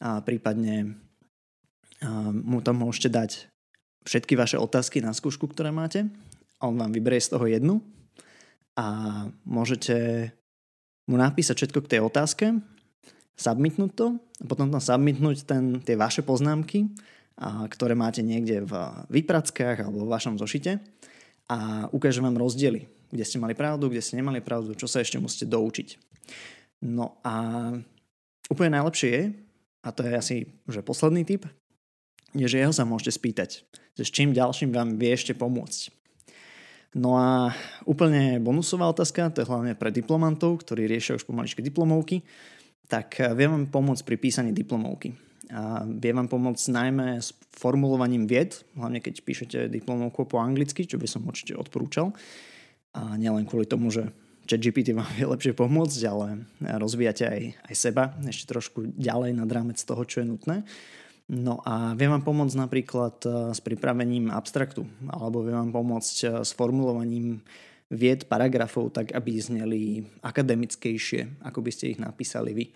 a 0.00 0.20
prípadne 0.20 1.00
mu 2.44 2.60
tam 2.60 2.84
môžete 2.84 3.08
dať 3.08 3.30
všetky 4.04 4.36
vaše 4.36 4.60
otázky 4.60 5.00
na 5.00 5.16
skúšku, 5.16 5.48
ktoré 5.48 5.72
máte. 5.72 6.06
On 6.60 6.76
vám 6.76 6.92
vyberie 6.92 7.20
z 7.20 7.32
toho 7.32 7.48
jednu 7.48 7.80
a 8.76 8.86
môžete 9.48 10.28
mu 11.08 11.16
napísať 11.16 11.64
všetko 11.64 11.80
k 11.84 11.90
tej 11.96 12.00
otázke 12.04 12.46
submitnúť 13.36 13.90
to 13.92 14.06
a 14.16 14.44
potom 14.48 14.72
tam 14.72 14.80
submitnúť 14.80 15.44
ten, 15.44 15.84
tie 15.84 15.94
vaše 15.94 16.24
poznámky, 16.24 16.88
a, 17.36 17.68
ktoré 17.68 17.92
máte 17.92 18.24
niekde 18.24 18.64
v 18.64 18.72
výprackách 19.12 19.84
alebo 19.84 20.08
v 20.08 20.12
vašom 20.12 20.40
zošite 20.40 20.80
a 21.52 21.86
ukáže 21.92 22.24
vám 22.24 22.40
rozdiely, 22.40 22.88
kde 23.10 23.24
ste 23.24 23.38
mali 23.38 23.54
pravdu, 23.54 23.90
kde 23.90 24.02
ste 24.02 24.18
nemali 24.18 24.42
pravdu, 24.42 24.74
čo 24.74 24.90
sa 24.90 25.02
ešte 25.02 25.20
musíte 25.20 25.46
doučiť. 25.50 25.88
No 26.84 27.16
a 27.24 27.34
úplne 28.50 28.76
najlepšie 28.76 29.08
je, 29.10 29.22
a 29.86 29.88
to 29.94 30.00
je 30.04 30.12
asi 30.12 30.36
že 30.66 30.82
posledný 30.82 31.22
tip, 31.24 31.46
je, 32.36 32.46
že 32.46 32.60
jeho 32.60 32.74
sa 32.74 32.84
môžete 32.84 33.16
spýtať, 33.16 33.50
že 33.96 34.02
s 34.04 34.12
čím 34.12 34.36
ďalším 34.36 34.74
vám 34.74 35.00
vie 35.00 35.14
ešte 35.14 35.32
pomôcť. 35.32 35.94
No 36.96 37.16
a 37.20 37.52
úplne 37.84 38.40
bonusová 38.40 38.88
otázka, 38.88 39.28
to 39.28 39.44
je 39.44 39.50
hlavne 39.50 39.76
pre 39.76 39.92
diplomantov, 39.92 40.64
ktorí 40.64 40.88
riešia 40.88 41.20
už 41.20 41.28
pomaličky 41.28 41.60
diplomovky, 41.60 42.24
tak 42.88 43.20
viem 43.36 43.52
vám 43.52 43.66
pomôcť 43.68 44.02
pri 44.06 44.16
písaní 44.16 44.56
diplomovky. 44.56 45.12
A 45.52 45.84
viem 45.86 46.16
vám 46.16 46.26
pomôcť 46.26 46.72
najmä 46.72 47.20
s 47.20 47.36
formulovaním 47.54 48.24
vied, 48.26 48.64
hlavne 48.74 48.98
keď 48.98 49.14
píšete 49.22 49.58
diplomovku 49.70 50.26
po 50.26 50.40
anglicky, 50.40 50.88
čo 50.88 50.98
by 50.98 51.06
som 51.06 51.22
určite 51.28 51.54
odporúčal. 51.54 52.16
A 52.96 53.20
nielen 53.20 53.44
kvôli 53.44 53.68
tomu, 53.68 53.92
že 53.92 54.08
ChatGPT 54.48 54.96
vám 54.96 55.10
vie 55.18 55.26
lepšie 55.28 55.52
pomôcť, 55.52 56.00
ale 56.08 56.48
rozvíjate 56.62 57.24
aj, 57.28 57.42
aj 57.68 57.74
seba 57.76 58.14
ešte 58.24 58.48
trošku 58.48 58.94
ďalej 58.96 59.36
nad 59.36 59.50
rámec 59.50 59.76
toho, 59.76 60.02
čo 60.06 60.22
je 60.22 60.30
nutné. 60.32 60.56
No 61.26 61.58
a 61.66 61.98
viem 61.98 62.14
vám 62.14 62.22
pomôcť 62.22 62.54
napríklad 62.54 63.16
eh, 63.26 63.30
s 63.50 63.58
pripravením 63.58 64.30
abstraktu, 64.30 64.86
alebo 65.10 65.42
viem 65.42 65.58
vám 65.58 65.74
pomôcť 65.74 66.16
eh, 66.22 66.30
s 66.46 66.54
formulovaním 66.54 67.42
vied 67.90 68.26
paragrafov 68.26 68.94
tak, 68.94 69.14
aby 69.14 69.38
zneli 69.38 69.82
akademickejšie, 70.22 71.42
ako 71.42 71.62
by 71.62 71.70
ste 71.70 71.94
ich 71.94 72.00
napísali 72.02 72.50
vy. 72.50 72.66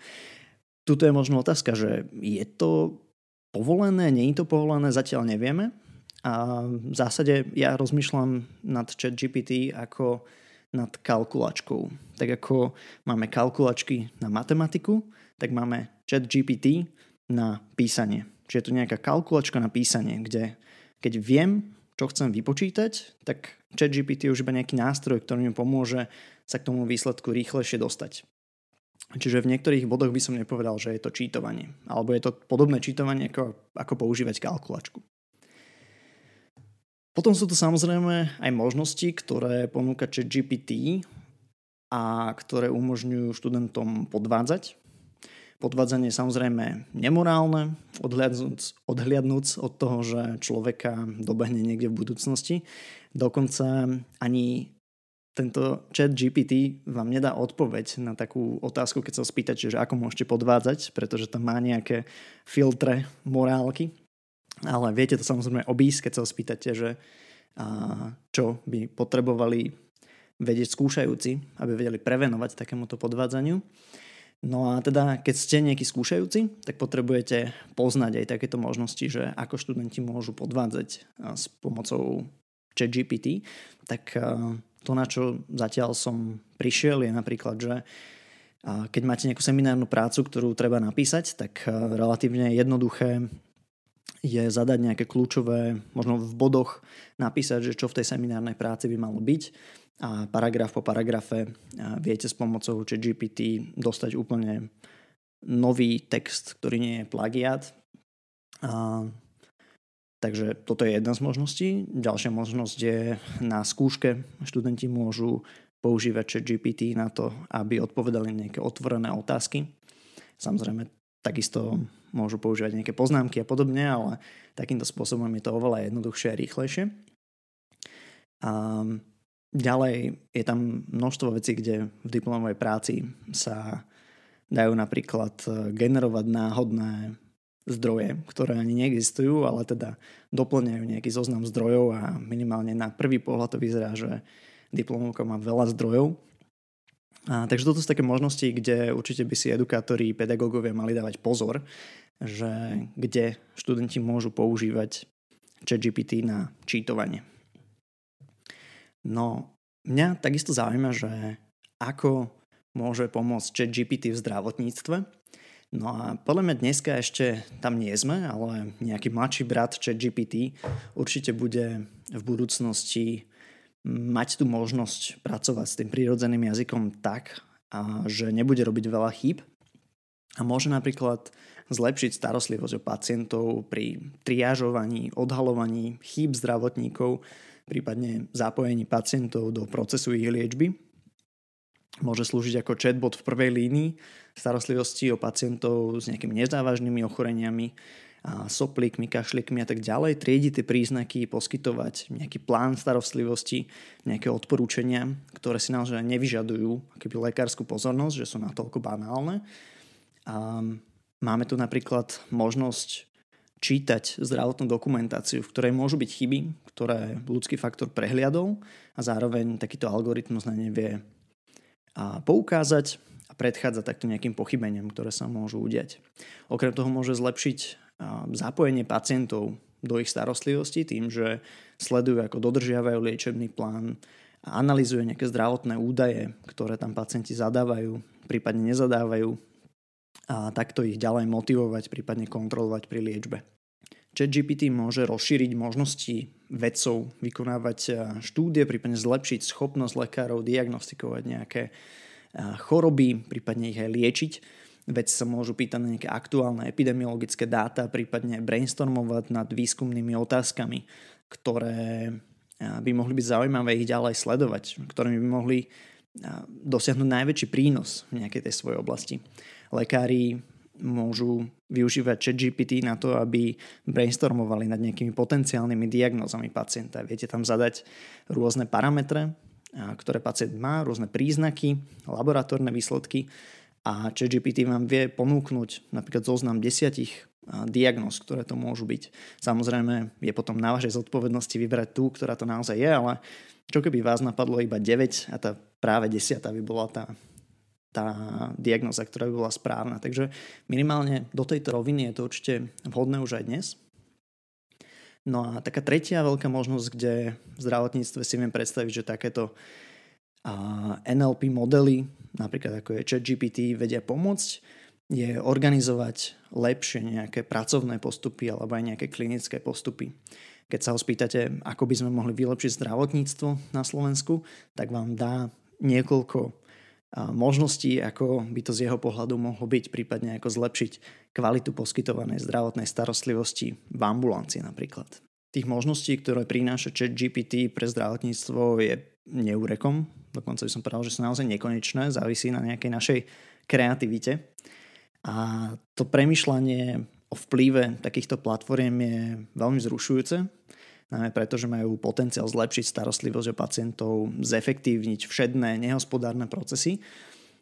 Tuto 0.87 1.03
je 1.03 1.11
možno 1.15 1.43
otázka, 1.43 1.75
že 1.75 2.07
je 2.15 2.43
to 2.47 2.99
povolené, 3.51 4.07
nie 4.11 4.31
je 4.31 4.43
to 4.43 4.45
povolené, 4.47 4.87
zatiaľ 4.91 5.27
nevieme. 5.27 5.75
A 6.21 6.65
v 6.69 6.93
zásade 6.93 7.49
ja 7.57 7.73
rozmýšľam 7.73 8.45
nad 8.61 8.87
chat 8.93 9.17
GPT 9.17 9.73
ako 9.73 10.21
nad 10.71 10.93
kalkulačkou. 11.01 11.89
Tak 12.15 12.29
ako 12.39 12.77
máme 13.09 13.27
kalkulačky 13.27 14.13
na 14.21 14.29
matematiku, 14.29 15.01
tak 15.41 15.49
máme 15.49 15.89
chat 16.05 16.29
GPT 16.29 16.85
na 17.31 17.59
písanie. 17.73 18.29
Čiže 18.45 18.57
je 18.59 18.67
to 18.67 18.77
nejaká 18.77 18.97
kalkulačka 18.99 19.57
na 19.63 19.71
písanie, 19.71 20.21
kde 20.21 20.59
keď 21.01 21.13
viem, 21.17 21.73
čo 21.97 22.11
chcem 22.11 22.29
vypočítať, 22.29 23.23
tak 23.25 23.57
ChatGPT 23.73 24.29
je 24.29 24.33
už 24.35 24.43
iba 24.45 24.53
nejaký 24.53 24.77
nástroj, 24.77 25.23
ktorý 25.23 25.49
mi 25.49 25.53
pomôže 25.55 26.11
sa 26.45 26.61
k 26.61 26.67
tomu 26.69 26.85
výsledku 26.85 27.33
rýchlejšie 27.33 27.81
dostať. 27.81 28.27
Čiže 29.11 29.43
v 29.43 29.55
niektorých 29.55 29.89
bodoch 29.89 30.13
by 30.13 30.21
som 30.23 30.39
nepovedal, 30.39 30.79
že 30.79 30.95
je 30.95 31.01
to 31.03 31.11
čítovanie. 31.11 31.67
Alebo 31.89 32.15
je 32.15 32.23
to 32.23 32.31
podobné 32.31 32.79
čítovanie, 32.79 33.27
ako, 33.27 33.55
ako 33.75 33.93
používať 33.99 34.39
kalkulačku. 34.39 35.03
Potom 37.11 37.35
sú 37.35 37.43
tu 37.43 37.59
samozrejme 37.59 38.39
aj 38.39 38.51
možnosti, 38.55 39.03
ktoré 39.03 39.67
ponúka 39.67 40.07
ChatGPT 40.07 41.03
a 41.91 42.31
ktoré 42.31 42.71
umožňujú 42.71 43.35
študentom 43.35 44.07
podvádzať. 44.07 44.79
Podvádzanie 45.61 46.09
je 46.09 46.17
samozrejme 46.17 46.89
nemorálne, 46.97 47.77
odhliadnúc, 48.01 48.73
odhliadnúc 48.89 49.61
od 49.61 49.73
toho, 49.77 49.97
že 50.01 50.21
človeka 50.41 51.05
dobehne 51.21 51.61
niekde 51.61 51.91
v 51.91 51.99
budúcnosti. 52.01 52.65
Dokonca 53.13 53.85
ani 54.17 54.73
tento 55.37 55.85
chat 55.93 56.17
GPT 56.17 56.81
vám 56.89 57.13
nedá 57.13 57.37
odpoveď 57.37 58.01
na 58.01 58.17
takú 58.17 58.57
otázku, 58.65 59.05
keď 59.05 59.21
sa 59.21 59.23
spýtate, 59.23 59.69
že 59.69 59.77
ako 59.77 60.01
môžete 60.01 60.25
podvádzať, 60.25 60.97
pretože 60.97 61.29
tam 61.29 61.45
má 61.45 61.61
nejaké 61.61 62.09
filtre 62.43 63.05
morálky. 63.23 63.93
Ale 64.67 64.93
viete 64.93 65.17
to 65.17 65.25
samozrejme 65.25 65.65
obísť, 65.65 66.09
keď 66.09 66.11
sa 66.17 66.23
spýtate, 66.27 66.69
že 66.77 66.89
a, 67.57 68.13
čo 68.31 68.61
by 68.65 68.91
potrebovali 68.91 69.73
vedieť 70.41 70.73
skúšajúci, 70.73 71.61
aby 71.61 71.71
vedeli 71.77 72.01
prevenovať 72.01 72.57
takémuto 72.57 72.97
podvádzaniu. 72.97 73.61
No 74.41 74.73
a 74.73 74.81
teda, 74.81 75.21
keď 75.21 75.35
ste 75.37 75.61
nejaký 75.61 75.85
skúšajúci, 75.85 76.65
tak 76.65 76.81
potrebujete 76.81 77.53
poznať 77.77 78.25
aj 78.25 78.25
takéto 78.25 78.57
možnosti, 78.57 79.05
že 79.05 79.29
ako 79.37 79.61
študenti 79.61 80.01
môžu 80.01 80.33
podvádzať 80.33 81.05
s 81.37 81.45
pomocou 81.61 82.25
ChatGPT. 82.73 83.45
Tak 83.85 84.17
to, 84.81 84.91
na 84.97 85.05
čo 85.05 85.45
zatiaľ 85.45 85.93
som 85.93 86.41
prišiel, 86.57 87.05
je 87.05 87.13
napríklad, 87.13 87.55
že 87.61 87.85
keď 88.65 89.03
máte 89.05 89.29
nejakú 89.29 89.45
seminárnu 89.45 89.85
prácu, 89.85 90.25
ktorú 90.25 90.57
treba 90.57 90.81
napísať, 90.81 91.37
tak 91.37 91.61
relatívne 91.69 92.49
jednoduché 92.57 93.29
je 94.21 94.43
zadať 94.53 94.79
nejaké 94.79 95.05
kľúčové, 95.09 95.81
možno 95.97 96.21
v 96.21 96.33
bodoch 96.37 96.85
napísať, 97.17 97.73
že 97.73 97.77
čo 97.77 97.89
v 97.89 98.01
tej 98.01 98.05
seminárnej 98.05 98.53
práci 98.53 98.85
by 98.85 98.97
malo 99.01 99.17
byť 99.17 99.43
a 100.01 100.25
paragraf 100.25 100.73
po 100.73 100.81
paragrafe 100.81 101.53
viete 102.01 102.25
s 102.25 102.33
pomocou 102.33 102.81
GPT 102.81 103.73
dostať 103.77 104.17
úplne 104.17 104.73
nový 105.45 106.01
text, 106.01 106.57
ktorý 106.57 106.77
nie 106.81 106.95
je 107.01 107.09
plagiat. 107.09 107.69
A, 108.65 109.05
takže 110.17 110.57
toto 110.65 110.85
je 110.85 110.97
jedna 110.97 111.13
z 111.13 111.21
možností. 111.21 111.69
Ďalšia 111.85 112.33
možnosť 112.33 112.77
je 112.81 112.99
na 113.45 113.61
skúške 113.61 114.25
študenti 114.41 114.89
môžu 114.89 115.45
používať 115.81 116.45
GPT 116.45 116.97
na 116.97 117.09
to, 117.13 117.33
aby 117.53 117.81
odpovedali 117.81 118.33
nejaké 118.33 118.57
otvorené 118.57 119.09
otázky. 119.13 119.69
Samozrejme, 120.41 120.89
takisto 121.21 121.77
môžu 122.11 122.37
používať 122.39 122.79
nejaké 122.79 122.93
poznámky 122.95 123.43
a 123.43 123.47
podobne, 123.47 123.83
ale 123.83 124.11
takýmto 124.55 124.87
spôsobom 124.87 125.31
je 125.35 125.43
to 125.43 125.51
oveľa 125.51 125.87
jednoduchšie 125.87 126.27
a 126.31 126.39
rýchlejšie. 126.39 126.83
A 128.41 128.51
Ďalej 129.51 130.15
je 130.31 130.43
tam 130.47 130.87
množstvo 130.87 131.35
vecí, 131.35 131.59
kde 131.59 131.91
v 131.91 132.07
diplomovej 132.07 132.55
práci 132.55 133.03
sa 133.35 133.83
dajú 134.47 134.71
napríklad 134.71 135.35
e, 135.43 135.75
generovať 135.75 136.25
náhodné 136.31 136.91
zdroje, 137.67 138.15
ktoré 138.31 138.55
ani 138.55 138.79
neexistujú, 138.79 139.43
ale 139.43 139.67
teda 139.67 139.99
doplňajú 140.31 140.83
nejaký 140.87 141.11
zoznam 141.11 141.43
zdrojov 141.43 141.85
a 141.91 142.15
minimálne 142.15 142.71
na 142.71 142.95
prvý 142.95 143.19
pohľad 143.19 143.51
to 143.51 143.59
vyzerá, 143.59 143.91
že 143.91 144.23
diplomovka 144.71 145.27
má 145.27 145.35
veľa 145.35 145.67
zdrojov. 145.75 146.15
A, 147.29 147.45
takže 147.45 147.67
toto 147.69 147.77
sú 147.77 147.85
také 147.85 148.01
možnosti, 148.01 148.45
kde 148.45 148.89
určite 148.95 149.21
by 149.27 149.35
si 149.37 149.53
edukátori, 149.53 150.17
pedagógovia 150.17 150.73
mali 150.73 150.97
dávať 150.97 151.21
pozor, 151.21 151.61
že 152.17 152.49
kde 152.97 153.37
študenti 153.53 154.01
môžu 154.01 154.33
používať 154.33 155.05
ChatGPT 155.65 156.25
na 156.25 156.49
čítovanie. 156.65 157.21
No, 159.05 159.53
mňa 159.85 160.21
takisto 160.21 160.53
zaujíma, 160.53 160.93
že 160.93 161.37
ako 161.81 162.29
môže 162.77 163.09
pomôcť 163.09 163.49
chat 163.51 163.69
GPT 163.73 164.13
v 164.13 164.21
zdravotníctve. 164.21 164.95
No 165.71 165.85
a 165.87 166.19
podľa 166.19 166.43
mňa 166.51 166.55
dneska 166.59 166.99
ešte 166.99 167.47
tam 167.63 167.79
nie 167.79 167.95
sme, 167.95 168.27
ale 168.27 168.75
nejaký 168.83 169.07
mladší 169.07 169.43
brat 169.47 169.79
chat 169.79 169.95
GPT 169.95 170.55
určite 170.99 171.31
bude 171.31 171.87
v 172.11 172.21
budúcnosti 172.21 173.30
mať 173.87 174.41
tú 174.41 174.45
možnosť 174.45 175.25
pracovať 175.25 175.67
s 175.67 175.77
tým 175.77 175.89
prírodzeným 175.89 176.53
jazykom 176.53 177.01
tak, 177.01 177.41
a 177.71 178.03
že 178.05 178.35
nebude 178.35 178.61
robiť 178.67 178.85
veľa 178.91 179.11
chýb 179.15 179.39
a 180.35 180.43
môže 180.43 180.67
napríklad 180.67 181.31
zlepšiť 181.71 182.11
starostlivosť 182.11 182.73
o 182.77 182.81
pacientov 182.83 183.45
pri 183.71 184.11
triážovaní, 184.27 185.15
odhalovaní 185.15 185.95
chýb 186.03 186.35
zdravotníkov, 186.35 187.23
prípadne 187.63 188.27
zapojení 188.35 188.83
pacientov 188.83 189.55
do 189.55 189.63
procesu 189.63 190.11
ich 190.11 190.27
liečby. 190.27 190.75
Môže 192.03 192.27
slúžiť 192.27 192.59
ako 192.59 192.75
chatbot 192.75 193.15
v 193.15 193.23
prvej 193.23 193.51
línii 193.55 193.89
starostlivosti 194.35 195.11
o 195.11 195.19
pacientov 195.19 195.99
s 195.99 196.11
nejakými 196.11 196.43
nezávažnými 196.43 197.03
ochoreniami, 197.07 197.71
soplíkmi, 198.25 199.09
kašlikmi 199.09 199.65
a 199.65 199.67
tak 199.67 199.81
ďalej, 199.81 200.21
triediť 200.21 200.61
tie 200.61 200.65
príznaky, 200.65 201.25
poskytovať 201.25 202.13
nejaký 202.13 202.37
plán 202.45 202.77
starostlivosti, 202.77 203.65
nejaké 204.05 204.29
odporúčania, 204.29 205.09
ktoré 205.33 205.57
si 205.57 205.73
naozaj 205.73 206.05
nevyžadujú 206.05 207.01
keby 207.01 207.33
lekárskú 207.33 207.65
pozornosť, 207.65 208.15
že 208.21 208.29
sú 208.29 208.37
natoľko 208.37 208.77
banálne. 208.77 209.41
A 210.29 210.61
máme 211.17 211.45
tu 211.49 211.57
napríklad 211.57 212.21
možnosť 212.29 213.09
čítať 213.61 214.21
zdravotnú 214.21 214.69
dokumentáciu, 214.69 215.41
v 215.41 215.51
ktorej 215.53 215.73
môžu 215.73 215.97
byť 215.97 216.09
chyby, 216.09 216.39
ktoré 216.73 217.21
ľudský 217.25 217.57
faktor 217.57 217.89
prehliadol 217.89 218.61
a 218.97 219.01
zároveň 219.01 219.57
takýto 219.57 219.89
algoritmus 219.89 220.45
na 220.45 220.53
ne 220.53 220.69
vie 220.73 221.01
poukázať 221.97 223.01
a 223.29 223.33
predchádzať 223.37 223.83
takto 223.85 224.05
nejakým 224.09 224.33
pochybeniam, 224.33 224.89
ktoré 224.89 225.13
sa 225.13 225.29
môžu 225.29 225.61
udiať. 225.61 226.01
Okrem 226.49 226.73
toho 226.73 226.89
môže 226.89 227.13
zlepšiť 227.17 227.81
zapojenie 228.33 228.83
pacientov 228.83 229.55
do 229.81 229.95
ich 229.97 230.09
starostlivosti 230.09 230.85
tým, 230.85 231.09
že 231.09 231.41
sledujú, 231.81 232.21
ako 232.21 232.37
dodržiavajú 232.37 233.01
liečebný 233.01 233.49
plán 233.49 233.97
a 234.45 234.57
analýzuje 234.61 235.05
nejaké 235.05 235.29
zdravotné 235.29 235.77
údaje, 235.77 236.33
ktoré 236.49 236.77
tam 236.77 236.97
pacienti 236.97 237.37
zadávajú, 237.37 238.01
prípadne 238.25 238.73
nezadávajú 238.73 239.37
a 240.29 240.49
takto 240.53 240.85
ich 240.85 241.01
ďalej 241.01 241.29
motivovať, 241.29 241.89
prípadne 241.89 242.25
kontrolovať 242.29 242.89
pri 242.89 242.99
liečbe. 243.01 243.37
ChatGPT 244.11 244.67
môže 244.73 245.07
rozšíriť 245.07 245.51
možnosti 245.55 246.27
vedcov 246.51 247.15
vykonávať 247.23 247.79
štúdie, 248.19 248.67
prípadne 248.67 248.99
zlepšiť 248.99 249.39
schopnosť 249.45 249.93
lekárov 249.95 250.43
diagnostikovať 250.43 251.23
nejaké 251.25 251.63
choroby, 252.67 253.23
prípadne 253.23 253.71
ich 253.71 253.79
aj 253.79 253.89
liečiť 253.91 254.33
Veci 254.89 255.13
sa 255.13 255.29
môžu 255.29 255.53
pýtať 255.53 255.77
na 255.77 255.93
nejaké 255.93 256.09
aktuálne 256.09 256.65
epidemiologické 256.65 257.45
dáta, 257.45 257.85
prípadne 257.85 258.41
brainstormovať 258.41 259.29
nad 259.29 259.45
výskumnými 259.45 260.17
otázkami, 260.17 260.83
ktoré 261.29 262.09
by 262.57 262.91
mohli 262.93 263.13
byť 263.17 263.25
zaujímavé 263.25 263.77
ich 263.77 263.89
ďalej 263.89 264.17
sledovať, 264.17 264.63
ktorými 264.89 265.17
by 265.21 265.29
mohli 265.29 265.59
dosiahnuť 266.65 267.07
najväčší 267.07 267.47
prínos 267.47 268.09
v 268.09 268.25
nejakej 268.25 268.49
tej 268.49 268.53
svojej 268.57 268.77
oblasti. 268.81 269.15
Lekári 269.69 270.41
môžu 270.81 271.45
využívať 271.69 272.17
chat 272.17 272.37
GPT 272.41 272.81
na 272.81 272.97
to, 272.97 273.15
aby 273.15 273.53
brainstormovali 273.85 274.65
nad 274.65 274.81
nejakými 274.81 275.13
potenciálnymi 275.13 275.85
diagnózami 275.87 276.49
pacienta. 276.49 277.05
Viete 277.05 277.29
tam 277.29 277.45
zadať 277.45 277.85
rôzne 278.27 278.65
parametre, 278.65 279.31
ktoré 279.71 280.19
pacient 280.19 280.51
má, 280.57 280.83
rôzne 280.83 281.07
príznaky, 281.07 281.79
laboratórne 282.09 282.73
výsledky 282.73 283.29
a 283.81 284.13
ChatGPT 284.13 284.69
vám 284.69 284.85
vie 284.85 285.09
ponúknuť 285.09 285.89
napríklad 285.89 286.21
zoznam 286.21 286.61
desiatich 286.61 287.31
diagnóz, 287.67 288.21
ktoré 288.21 288.45
to 288.45 288.53
môžu 288.53 288.85
byť. 288.85 289.09
Samozrejme 289.41 290.13
je 290.21 290.33
potom 290.33 290.61
na 290.61 290.77
vašej 290.77 290.93
zodpovednosti 291.01 291.57
vybrať 291.57 291.89
tú, 291.97 292.13
ktorá 292.13 292.37
to 292.37 292.45
naozaj 292.45 292.77
je, 292.77 292.91
ale 292.91 293.17
čo 293.71 293.81
keby 293.81 294.05
vás 294.05 294.21
napadlo 294.21 294.61
iba 294.61 294.77
9 294.77 295.33
a 295.33 295.35
tá 295.41 295.57
práve 295.81 296.11
10 296.13 296.37
by 296.37 296.61
bola 296.61 296.85
tá, 296.91 297.05
tá 297.89 298.05
diagnoza, 298.61 299.01
ktorá 299.01 299.25
by 299.25 299.33
bola 299.33 299.51
správna. 299.51 299.97
Takže 299.97 300.29
minimálne 300.69 301.25
do 301.33 301.41
tejto 301.41 301.73
roviny 301.73 302.11
je 302.11 302.13
to 302.13 302.21
určite 302.29 302.53
vhodné 302.85 303.17
už 303.17 303.41
aj 303.41 303.43
dnes. 303.49 303.65
No 305.25 305.45
a 305.45 305.61
taká 305.61 305.85
tretia 305.85 306.25
veľká 306.25 306.49
možnosť, 306.49 306.87
kde 306.93 307.13
v 307.57 307.61
zdravotníctve 307.61 308.21
si 308.25 308.35
viem 308.37 308.49
predstaviť, 308.53 308.91
že 309.01 309.03
takéto 309.05 309.53
NLP 311.05 311.53
modely 311.53 312.07
napríklad 312.37 312.79
ako 312.79 312.95
je 312.95 313.07
ChatGPT, 313.07 313.75
vedia 313.75 313.99
pomôcť, 313.99 314.49
je 315.11 315.35
organizovať 315.35 316.39
lepšie 316.55 317.03
nejaké 317.03 317.43
pracovné 317.43 317.99
postupy 317.99 318.47
alebo 318.47 318.71
aj 318.79 318.95
nejaké 318.95 319.11
klinické 319.11 319.59
postupy. 319.59 320.15
Keď 320.71 320.79
sa 320.79 320.95
ho 320.95 320.99
spýtate, 320.99 321.59
ako 321.67 321.83
by 321.83 321.95
sme 321.99 322.15
mohli 322.15 322.31
vylepšiť 322.31 322.79
zdravotníctvo 322.79 323.75
na 323.75 323.83
Slovensku, 323.83 324.47
tak 324.71 324.87
vám 324.87 325.19
dá 325.19 325.51
niekoľko 325.83 326.55
možností, 327.35 327.99
ako 327.99 328.47
by 328.55 328.61
to 328.63 328.71
z 328.71 328.87
jeho 328.87 328.95
pohľadu 328.95 329.35
mohlo 329.35 329.67
byť, 329.67 329.91
prípadne 329.91 330.39
ako 330.39 330.47
zlepšiť 330.47 330.91
kvalitu 331.35 331.75
poskytovanej 331.75 332.39
zdravotnej 332.47 332.87
starostlivosti 332.87 333.75
v 333.75 334.01
ambulancii 334.01 334.63
napríklad. 334.63 335.11
Tých 335.51 335.67
možností, 335.67 336.15
ktoré 336.23 336.47
prináša 336.47 336.95
chat 336.95 337.11
GPT 337.11 337.67
pre 337.67 337.83
zdravotníctvo 337.83 338.79
je 338.79 338.95
neúrekom. 339.27 340.07
Dokonca 340.31 340.63
by 340.63 340.71
som 340.71 340.81
povedal, 340.83 341.03
že 341.05 341.13
sú 341.15 341.21
naozaj 341.23 341.47
nekonečné, 341.47 342.11
závisí 342.11 342.49
na 342.49 342.63
nejakej 342.63 342.91
našej 342.91 343.19
kreativite. 343.67 344.51
A 345.27 345.69
to 345.93 346.07
premyšľanie 346.07 347.03
o 347.31 347.35
vplyve 347.35 348.03
takýchto 348.03 348.41
platform 348.41 348.95
je 348.99 349.19
veľmi 349.55 349.79
zrušujúce, 349.79 350.43
najmä 351.11 351.29
preto, 351.35 351.59
že 351.59 351.67
majú 351.67 351.99
potenciál 351.99 352.47
zlepšiť 352.47 352.85
starostlivosť 352.87 353.47
o 353.51 353.55
pacientov, 353.55 354.13
zefektívniť 354.39 355.27
všedné 355.27 355.79
nehospodárne 355.79 356.47
procesy. 356.47 357.03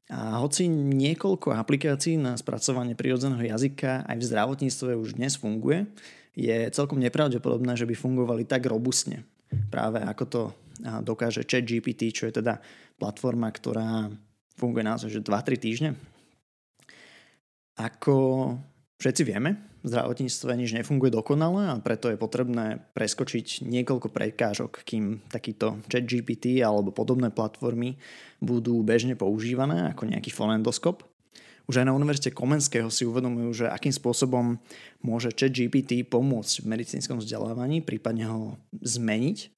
A 0.09 0.41
hoci 0.41 0.65
niekoľko 0.69 1.53
aplikácií 1.53 2.17
na 2.17 2.33
spracovanie 2.33 2.97
prírodzeného 2.97 3.45
jazyka 3.45 4.09
aj 4.09 4.17
v 4.17 4.27
zdravotníctve 4.29 4.97
už 4.97 5.21
dnes 5.21 5.37
funguje, 5.37 5.85
je 6.33 6.71
celkom 6.73 6.97
nepravdepodobné, 6.97 7.77
že 7.77 7.85
by 7.85 7.93
fungovali 7.93 8.45
tak 8.45 8.65
robustne. 8.65 9.25
Práve 9.69 10.01
ako 10.01 10.23
to 10.25 10.41
dokáže 10.79 11.43
ChatGPT, 11.43 12.15
čo 12.15 12.27
je 12.27 12.39
teda 12.39 12.63
platforma, 12.99 13.51
ktorá 13.51 14.09
funguje 14.59 14.83
naozaj 14.83 15.09
že 15.11 15.23
2-3 15.23 15.55
týždne. 15.55 15.89
Ako 17.79 18.15
všetci 18.99 19.23
vieme, 19.23 19.69
v 19.79 19.87
zdravotníctve 19.87 20.51
nič 20.59 20.75
nefunguje 20.75 21.15
dokonale 21.15 21.71
a 21.71 21.79
preto 21.79 22.11
je 22.11 22.19
potrebné 22.19 22.83
preskočiť 22.91 23.63
niekoľko 23.63 24.11
prekážok, 24.11 24.83
kým 24.83 25.23
takýto 25.31 25.79
ChatGPT 25.87 26.59
alebo 26.59 26.91
podobné 26.91 27.31
platformy 27.31 27.95
budú 28.43 28.83
bežne 28.83 29.15
používané 29.15 29.95
ako 29.95 30.11
nejaký 30.11 30.35
fonendoskop. 30.35 31.07
Už 31.71 31.79
aj 31.79 31.87
na 31.87 31.95
Univerzite 31.95 32.35
Komenského 32.35 32.91
si 32.91 33.07
uvedomujú, 33.07 33.63
že 33.63 33.65
akým 33.71 33.93
spôsobom 33.93 34.59
môže 34.99 35.31
ChatGPT 35.31 36.03
pomôcť 36.03 36.65
v 36.65 36.69
medicínskom 36.75 37.23
vzdelávaní, 37.23 37.79
prípadne 37.79 38.27
ho 38.27 38.59
zmeniť 38.83 39.53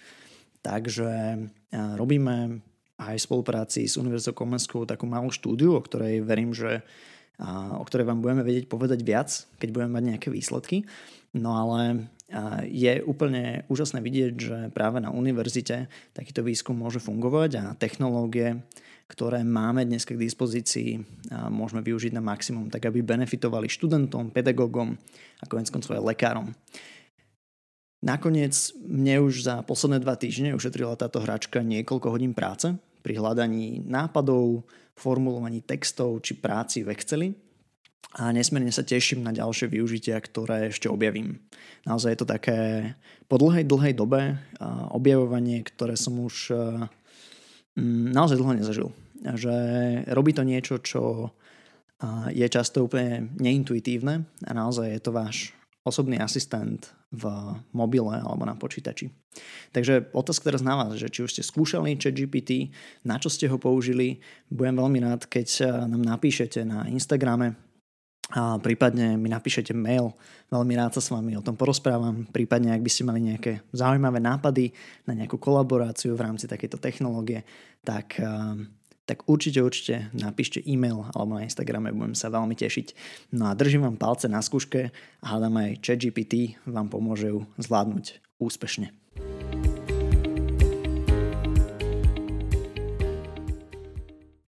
Takže 0.62 1.42
robíme 1.98 2.62
aj 3.02 3.18
v 3.18 3.26
spolupráci 3.26 3.90
s 3.90 3.98
Univerzitou 3.98 4.38
Komenskou 4.38 4.86
takú 4.86 5.10
malú 5.10 5.34
štúdiu, 5.34 5.74
o 5.74 5.82
ktorej 5.82 6.22
verím, 6.22 6.54
že 6.54 6.86
o 7.74 7.82
ktorej 7.82 8.06
vám 8.06 8.22
budeme 8.22 8.46
vedieť 8.46 8.70
povedať 8.70 9.02
viac, 9.02 9.30
keď 9.58 9.70
budeme 9.74 9.98
mať 9.98 10.04
nejaké 10.14 10.30
výsledky. 10.30 10.86
No 11.34 11.58
ale 11.58 12.12
je 12.70 13.02
úplne 13.02 13.66
úžasné 13.68 14.06
vidieť, 14.06 14.34
že 14.38 14.58
práve 14.70 15.02
na 15.02 15.10
univerzite 15.10 15.90
takýto 16.14 16.46
výskum 16.46 16.78
môže 16.78 17.02
fungovať 17.02 17.52
a 17.58 17.64
technológie, 17.74 18.62
ktoré 19.10 19.44
máme 19.44 19.84
dnes 19.84 20.08
k 20.08 20.16
dispozícii, 20.16 21.02
môžeme 21.52 21.84
využiť 21.84 22.16
na 22.16 22.24
maximum, 22.24 22.72
tak 22.72 22.88
aby 22.88 23.04
benefitovali 23.04 23.68
študentom, 23.68 24.32
pedagógom 24.32 24.96
a 25.42 25.44
konec 25.50 25.68
koncov 25.74 25.98
aj 25.98 26.16
lekárom. 26.16 26.54
Nakoniec 28.02 28.74
mne 28.82 29.22
už 29.30 29.46
za 29.46 29.62
posledné 29.62 30.02
dva 30.02 30.18
týždne 30.18 30.58
ušetrila 30.58 30.98
táto 30.98 31.22
hračka 31.22 31.62
niekoľko 31.62 32.08
hodín 32.10 32.34
práce 32.34 32.74
pri 33.06 33.14
hľadaní 33.22 33.86
nápadov, 33.86 34.66
formulovaní 34.98 35.62
textov 35.62 36.18
či 36.26 36.38
práci 36.38 36.82
v 36.82 36.98
Exceli 36.98 37.30
a 38.18 38.34
nesmierne 38.34 38.74
sa 38.74 38.82
teším 38.82 39.22
na 39.22 39.30
ďalšie 39.30 39.70
využitia, 39.70 40.18
ktoré 40.18 40.74
ešte 40.74 40.90
objavím. 40.90 41.46
Naozaj 41.86 42.10
je 42.12 42.20
to 42.20 42.28
také 42.28 42.60
po 43.30 43.38
dlhej, 43.38 43.70
dlhej 43.70 43.94
dobe 43.94 44.36
objavovanie, 44.92 45.62
ktoré 45.62 45.94
som 45.94 46.18
už 46.20 46.52
mm, 47.78 48.12
naozaj 48.12 48.38
dlho 48.42 48.58
nezažil. 48.58 48.90
Že 49.22 49.54
robí 50.10 50.34
to 50.34 50.42
niečo, 50.42 50.82
čo 50.82 51.32
je 52.34 52.48
často 52.50 52.82
úplne 52.82 53.30
neintuitívne 53.38 54.26
a 54.26 54.52
naozaj 54.58 54.90
je 54.90 55.02
to 55.06 55.14
váš 55.14 55.54
osobný 55.86 56.18
asistent 56.18 56.90
v 57.12 57.24
mobile 57.76 58.16
alebo 58.16 58.48
na 58.48 58.56
počítači. 58.56 59.12
Takže 59.76 60.16
otázka 60.16 60.48
teraz 60.48 60.64
na 60.64 60.80
vás, 60.80 60.96
že 60.96 61.12
či 61.12 61.28
už 61.28 61.36
ste 61.36 61.44
skúšali 61.44 62.00
ChatGPT, 62.00 62.72
na 63.04 63.20
čo 63.20 63.28
ste 63.28 63.52
ho 63.52 63.60
použili, 63.60 64.24
budem 64.48 64.80
veľmi 64.80 65.00
rád, 65.04 65.28
keď 65.28 65.48
nám 65.92 66.04
napíšete 66.04 66.64
na 66.64 66.88
Instagrame 66.88 67.60
a 68.32 68.56
prípadne 68.64 69.20
mi 69.20 69.28
napíšete 69.28 69.76
mail, 69.76 70.16
veľmi 70.56 70.72
rád 70.80 70.96
sa 70.96 71.04
s 71.04 71.12
vami 71.12 71.36
o 71.36 71.44
tom 71.44 71.60
porozprávam, 71.60 72.24
prípadne 72.32 72.72
ak 72.72 72.80
by 72.80 72.92
ste 72.92 73.04
mali 73.04 73.20
nejaké 73.28 73.60
zaujímavé 73.76 74.24
nápady 74.24 74.72
na 75.04 75.12
nejakú 75.12 75.36
kolaboráciu 75.36 76.16
v 76.16 76.24
rámci 76.32 76.48
takejto 76.48 76.80
technológie, 76.80 77.44
tak 77.84 78.16
tak 79.12 79.28
určite, 79.28 79.60
určite 79.60 80.08
napíšte 80.16 80.64
e-mail 80.64 81.04
alebo 81.12 81.36
na 81.36 81.44
Instagrame, 81.44 81.92
budem 81.92 82.16
sa 82.16 82.32
veľmi 82.32 82.56
tešiť. 82.56 82.88
No 83.36 83.52
a 83.52 83.58
držím 83.60 83.84
vám 83.84 84.00
palce 84.00 84.32
na 84.32 84.40
skúške 84.40 84.96
a 85.20 85.26
hádam 85.28 85.60
aj 85.60 85.84
ChatGPT 85.84 86.56
vám 86.64 86.88
pomôže 86.88 87.28
ju 87.28 87.44
zvládnuť 87.60 88.24
úspešne. 88.40 88.96